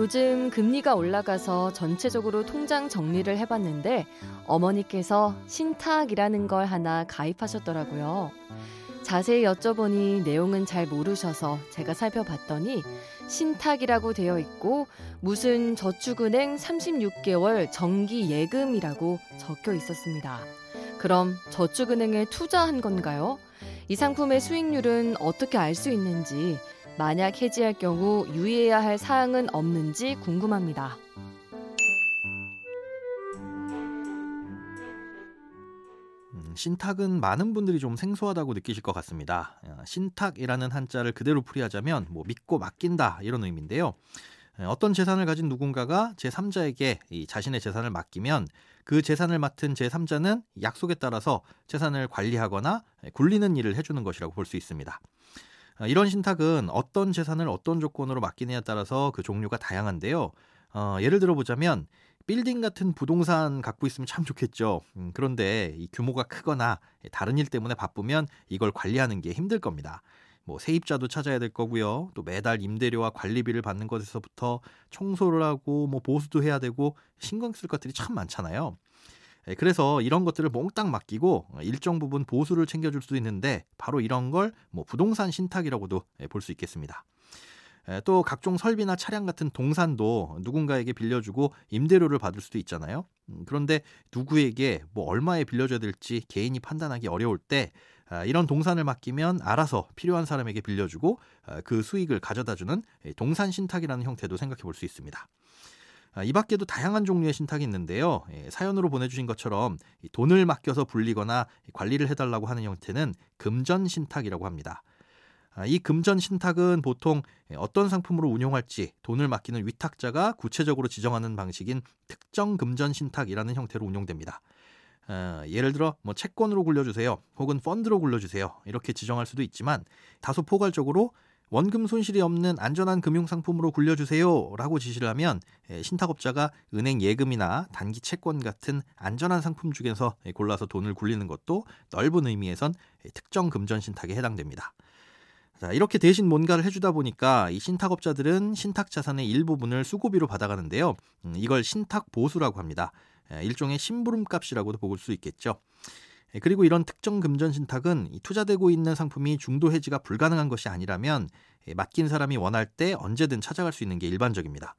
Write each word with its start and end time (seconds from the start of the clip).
요즘 0.00 0.48
금리가 0.48 0.94
올라가서 0.94 1.74
전체적으로 1.74 2.46
통장 2.46 2.88
정리를 2.88 3.36
해봤는데 3.36 4.06
어머니께서 4.46 5.34
신탁이라는 5.46 6.46
걸 6.46 6.64
하나 6.64 7.04
가입하셨더라고요. 7.04 8.30
자세히 9.02 9.42
여쭤보니 9.42 10.24
내용은 10.24 10.64
잘 10.64 10.86
모르셔서 10.86 11.58
제가 11.68 11.92
살펴봤더니 11.92 12.82
신탁이라고 13.28 14.14
되어 14.14 14.38
있고 14.38 14.86
무슨 15.20 15.76
저축은행 15.76 16.56
36개월 16.56 17.70
정기 17.70 18.30
예금이라고 18.30 19.18
적혀 19.36 19.74
있었습니다. 19.74 20.40
그럼 20.96 21.36
저축은행에 21.50 22.24
투자한 22.30 22.80
건가요? 22.80 23.38
이 23.88 23.96
상품의 23.96 24.40
수익률은 24.40 25.16
어떻게 25.20 25.58
알 25.58 25.74
수 25.74 25.90
있는지 25.90 26.58
만약 27.00 27.40
해지할 27.40 27.72
경우 27.72 28.26
유의해야 28.28 28.82
할 28.82 28.98
사항은 28.98 29.54
없는지 29.54 30.16
궁금합니다. 30.16 30.98
음, 36.34 36.52
신탁은 36.54 37.18
많은 37.18 37.54
분들이 37.54 37.78
좀 37.78 37.96
생소하다고 37.96 38.52
느끼실 38.52 38.82
것 38.82 38.92
같습니다. 38.92 39.58
어, 39.64 39.82
신탁이라는 39.86 40.70
한자를 40.70 41.12
그대로 41.12 41.40
풀이하자면 41.40 42.08
뭐 42.10 42.22
믿고 42.26 42.58
맡긴다 42.58 43.20
이런 43.22 43.44
의미인데요. 43.44 43.94
어, 44.58 44.66
어떤 44.68 44.92
재산을 44.92 45.24
가진 45.24 45.48
누군가가 45.48 46.12
제3자에게 46.18 46.98
이 47.08 47.26
자신의 47.26 47.62
재산을 47.62 47.88
맡기면 47.88 48.46
그 48.84 49.00
재산을 49.00 49.38
맡은 49.38 49.72
제3자는 49.72 50.42
약속에 50.60 50.96
따라서 50.96 51.40
재산을 51.66 52.08
관리하거나 52.08 52.82
굴리는 53.14 53.56
일을 53.56 53.74
해주는 53.76 54.04
것이라고 54.04 54.34
볼 54.34 54.44
수 54.44 54.58
있습니다. 54.58 55.00
어, 55.80 55.86
이런 55.86 56.08
신탁은 56.08 56.68
어떤 56.70 57.10
재산을 57.12 57.48
어떤 57.48 57.80
조건으로 57.80 58.20
맡기느냐에 58.20 58.60
따라서 58.60 59.10
그 59.14 59.22
종류가 59.22 59.56
다양한데요. 59.56 60.30
어, 60.74 60.96
예를 61.00 61.18
들어 61.20 61.34
보자면 61.34 61.86
빌딩 62.26 62.60
같은 62.60 62.92
부동산 62.92 63.62
갖고 63.62 63.86
있으면 63.86 64.06
참 64.06 64.24
좋겠죠. 64.24 64.82
음, 64.96 65.10
그런데 65.14 65.74
이 65.78 65.88
규모가 65.90 66.24
크거나 66.24 66.78
다른 67.10 67.38
일 67.38 67.46
때문에 67.46 67.74
바쁘면 67.74 68.28
이걸 68.48 68.70
관리하는 68.70 69.22
게 69.22 69.32
힘들 69.32 69.58
겁니다. 69.58 70.02
뭐 70.44 70.58
세입자도 70.58 71.08
찾아야 71.08 71.38
될 71.38 71.48
거고요. 71.48 72.10
또 72.14 72.22
매달 72.22 72.60
임대료와 72.60 73.10
관리비를 73.10 73.62
받는 73.62 73.88
것에서부터 73.88 74.60
청소를 74.90 75.42
하고 75.42 75.86
뭐 75.86 76.00
보수도 76.00 76.42
해야 76.42 76.58
되고 76.58 76.94
신경 77.18 77.52
쓸 77.52 77.68
것들이 77.68 77.94
참 77.94 78.14
많잖아요. 78.14 78.76
예, 79.48 79.54
그래서 79.54 80.00
이런 80.02 80.24
것들을 80.24 80.50
몽땅 80.50 80.90
맡기고 80.90 81.46
일정 81.62 81.98
부분 81.98 82.24
보수를 82.24 82.66
챙겨줄 82.66 83.02
수도 83.02 83.16
있는데 83.16 83.64
바로 83.78 84.00
이런 84.00 84.30
걸 84.30 84.52
뭐 84.70 84.84
부동산 84.84 85.30
신탁이라고도 85.30 86.02
예, 86.20 86.26
볼수 86.26 86.52
있겠습니다. 86.52 87.04
예, 87.88 88.00
또 88.04 88.22
각종 88.22 88.56
설비나 88.56 88.96
차량 88.96 89.26
같은 89.26 89.50
동산도 89.50 90.38
누군가에게 90.42 90.92
빌려주고 90.92 91.52
임대료를 91.70 92.18
받을 92.18 92.40
수도 92.40 92.58
있잖아요. 92.58 93.06
음, 93.30 93.44
그런데 93.46 93.80
누구에게 94.14 94.82
뭐 94.92 95.06
얼마에 95.06 95.44
빌려줘야 95.44 95.78
될지 95.78 96.22
개인이 96.28 96.58
판단하기 96.60 97.08
어려울 97.08 97.38
때 97.38 97.72
아, 98.08 98.24
이런 98.24 98.46
동산을 98.46 98.82
맡기면 98.84 99.40
알아서 99.42 99.88
필요한 99.96 100.26
사람에게 100.26 100.60
빌려주고 100.60 101.20
아, 101.46 101.60
그 101.62 101.82
수익을 101.82 102.20
가져다주는 102.20 102.82
동산 103.16 103.50
신탁이라는 103.50 104.04
형태도 104.04 104.36
생각해 104.36 104.62
볼 104.62 104.74
수 104.74 104.84
있습니다. 104.84 105.28
아, 106.12 106.24
이 106.24 106.32
밖에도 106.32 106.64
다양한 106.64 107.04
종류의 107.04 107.32
신탁이 107.32 107.62
있는데요. 107.64 108.22
예, 108.32 108.50
사연으로 108.50 108.90
보내주신 108.90 109.26
것처럼 109.26 109.78
돈을 110.12 110.44
맡겨서 110.44 110.84
불리거나 110.84 111.46
관리를 111.72 112.08
해달라고 112.08 112.46
하는 112.46 112.64
형태는 112.64 113.14
금전 113.36 113.86
신탁이라고 113.86 114.44
합니다. 114.44 114.82
아, 115.54 115.66
이 115.66 115.78
금전 115.78 116.18
신탁은 116.18 116.82
보통 116.82 117.22
어떤 117.56 117.88
상품으로 117.88 118.28
운용할지 118.28 118.92
돈을 119.02 119.28
맡기는 119.28 119.66
위탁자가 119.66 120.32
구체적으로 120.32 120.88
지정하는 120.88 121.36
방식인 121.36 121.82
특정 122.08 122.56
금전 122.56 122.92
신탁이라는 122.92 123.54
형태로 123.54 123.86
운용됩니다. 123.86 124.40
어, 125.08 125.42
예를 125.48 125.72
들어 125.72 125.96
뭐 126.02 126.14
채권으로 126.14 126.62
굴려주세요 126.62 127.20
혹은 127.36 127.58
펀드로 127.58 127.98
굴려주세요 127.98 128.60
이렇게 128.64 128.92
지정할 128.92 129.26
수도 129.26 129.42
있지만 129.42 129.84
다소 130.20 130.42
포괄적으로 130.42 131.10
원금 131.50 131.88
손실이 131.88 132.20
없는 132.20 132.56
안전한 132.60 133.00
금융 133.00 133.26
상품으로 133.26 133.72
굴려주세요라고 133.72 134.78
지시를 134.78 135.08
하면 135.08 135.40
예, 135.70 135.82
신탁업자가 135.82 136.52
은행 136.74 137.02
예금이나 137.02 137.66
단기 137.72 138.00
채권 138.00 138.38
같은 138.38 138.82
안전한 138.94 139.40
상품 139.40 139.72
중에서 139.72 140.14
골라서 140.34 140.66
돈을 140.66 140.94
굴리는 140.94 141.26
것도 141.26 141.64
넓은 141.90 142.28
의미에선 142.28 142.74
특정 143.14 143.50
금전 143.50 143.80
신탁에 143.80 144.14
해당됩니다. 144.14 144.72
자, 145.60 145.72
이렇게 145.72 145.98
대신 145.98 146.28
뭔가를 146.28 146.64
해주다 146.64 146.92
보니까 146.92 147.50
이 147.50 147.58
신탁업자들은 147.58 148.54
신탁 148.54 148.90
자산의 148.90 149.28
일부분을 149.28 149.82
수고비로 149.84 150.28
받아가는데요. 150.28 150.96
음, 151.24 151.34
이걸 151.36 151.64
신탁 151.64 152.12
보수라고 152.12 152.60
합니다. 152.60 152.92
예, 153.32 153.42
일종의 153.44 153.78
심부름 153.78 154.24
값이라고도 154.24 154.78
볼 154.78 154.98
수 154.98 155.12
있겠죠. 155.12 155.60
예, 156.34 156.38
그리고 156.38 156.64
이런 156.64 156.84
특정 156.84 157.20
금전 157.20 157.52
신탁은 157.52 158.10
투자되고 158.22 158.70
있는 158.70 158.94
상품이 158.94 159.38
중도 159.38 159.72
해지가 159.72 159.98
불가능한 159.98 160.48
것이 160.48 160.68
아니라면 160.68 161.28
예, 161.68 161.74
맡긴 161.74 162.08
사람이 162.08 162.36
원할 162.36 162.66
때 162.66 162.94
언제든 162.94 163.40
찾아갈 163.40 163.72
수 163.72 163.82
있는 163.82 163.98
게 163.98 164.08
일반적입니다. 164.08 164.76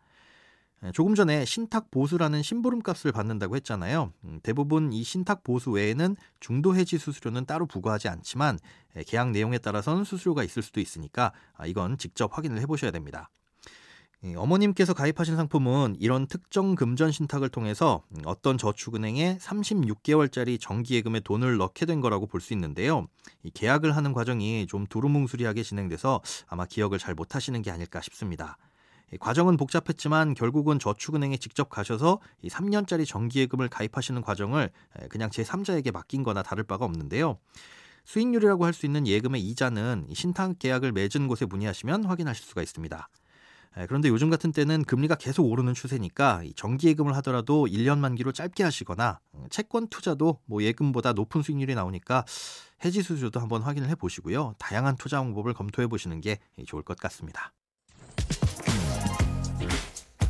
예, 0.84 0.92
조금 0.92 1.14
전에 1.14 1.46
신탁 1.46 1.92
보수라는 1.92 2.42
심부름 2.42 2.82
값을 2.82 3.12
받는다고 3.12 3.56
했잖아요. 3.58 4.14
음, 4.24 4.40
대부분 4.44 4.94
이 4.94 5.04
신탁 5.04 5.44
보수 5.44 5.72
외에는 5.72 6.16
중도 6.40 6.76
해지 6.76 6.98
수수료는 6.98 7.46
따로 7.46 7.66
부과하지 7.66 8.08
않지만 8.08 8.58
계약 9.08 9.32
내용에 9.32 9.58
따라서는 9.60 10.04
수수료가 10.04 10.44
있을 10.44 10.64
수도 10.64 10.80
있으니까 10.80 11.34
아, 11.54 11.68
이건 11.68 11.98
직접 11.98 12.36
확인을 12.36 12.60
해보셔야 12.62 12.92
됩니다. 12.92 13.30
어머님께서 14.36 14.94
가입하신 14.94 15.36
상품은 15.36 15.96
이런 16.00 16.28
특정 16.28 16.76
금전 16.76 17.12
신탁을 17.12 17.50
통해서 17.50 18.04
어떤 18.26 18.56
저축은행에 18.58 19.40
36개월짜리 19.40 20.60
정기예금에 20.62 21.22
돈을 21.22 21.58
넣게 21.58 21.88
된 21.88 22.02
거라고 22.02 22.28
볼 22.28 22.40
수 22.40 22.54
있는데요. 22.54 23.08
이 23.42 23.50
계약을 23.50 23.96
하는 23.96 24.14
과정이 24.14 24.68
좀 24.68 24.86
두루뭉술하게 24.86 25.64
진행돼서 25.64 26.22
아마 26.48 26.66
기억을 26.66 27.00
잘 27.00 27.16
못하시는 27.16 27.60
게 27.64 27.72
아닐까 27.72 28.00
싶습니다. 28.02 28.58
과정은 29.20 29.58
복잡했지만 29.58 30.36
결국은 30.36 30.78
저축은행에 30.78 31.38
직접 31.38 31.70
가셔서 31.70 32.20
이 32.44 32.48
3년짜리 32.48 33.08
정기예금을 33.08 33.70
가입하시는 33.70 34.22
과정을 34.22 34.70
그냥 35.10 35.30
제3자에게 35.32 35.92
맡긴 35.92 36.22
거나 36.24 36.44
다를 36.44 36.64
바가 36.64 36.86
없는데요. 36.86 37.40
수익률이라고 38.06 38.66
할 38.66 38.74
수 38.74 38.86
있는 38.86 39.08
예금의 39.08 39.42
이자는 39.42 40.08
신탁 40.14 40.60
계약을 40.60 40.92
맺은 40.92 41.28
곳에 41.28 41.46
문의하시면 41.46 42.06
확인하실 42.06 42.46
수가 42.46 42.62
있습니다. 42.62 43.10
예, 43.78 43.86
그런데 43.86 44.10
요즘 44.10 44.30
같은 44.30 44.52
때는 44.52 44.84
금리가 44.84 45.16
계속 45.16 45.46
오르는 45.46 45.74
추세니까 45.74 46.44
정기 46.56 46.88
예금을 46.88 47.16
하더라도 47.18 47.68
1년 47.68 48.00
만기로 48.00 48.34
짧게 48.34 48.64
하시거나 48.64 49.20
음, 49.36 49.46
채권 49.50 49.88
투자도 49.88 50.40
뭐 50.46 50.62
예금보다 50.64 51.14
높은 51.14 51.42
수익률이 51.42 51.74
나오니까 51.76 52.26
해지 52.84 53.02
수수료도 53.02 53.40
한번 53.40 53.62
확인을 53.62 53.90
해 53.90 53.96
보시고요. 53.96 54.56
다양한 54.58 54.98
투자 54.98 55.18
방법을 55.18 55.54
검토해 55.54 55.88
보시는 55.88 56.20
게 56.20 56.40
좋을 56.66 56.84
것 56.84 56.98
같습니다. 56.98 57.54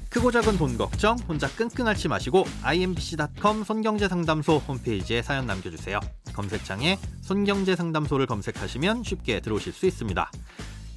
크고 0.09 0.29
작은 0.29 0.57
돈 0.57 0.77
걱정 0.77 1.17
혼자 1.19 1.47
끙끙 1.47 1.87
앓지 1.87 2.09
마시고 2.09 2.43
imbc.com 2.63 3.63
손경제상담소 3.63 4.57
홈페이지에 4.57 5.21
사연 5.21 5.47
남겨주세요. 5.47 6.01
검색창에 6.33 6.99
손경제상담소를 7.21 8.25
검색하시면 8.27 9.03
쉽게 9.03 9.39
들어오실 9.39 9.71
수 9.71 9.85
있습니다. 9.85 10.29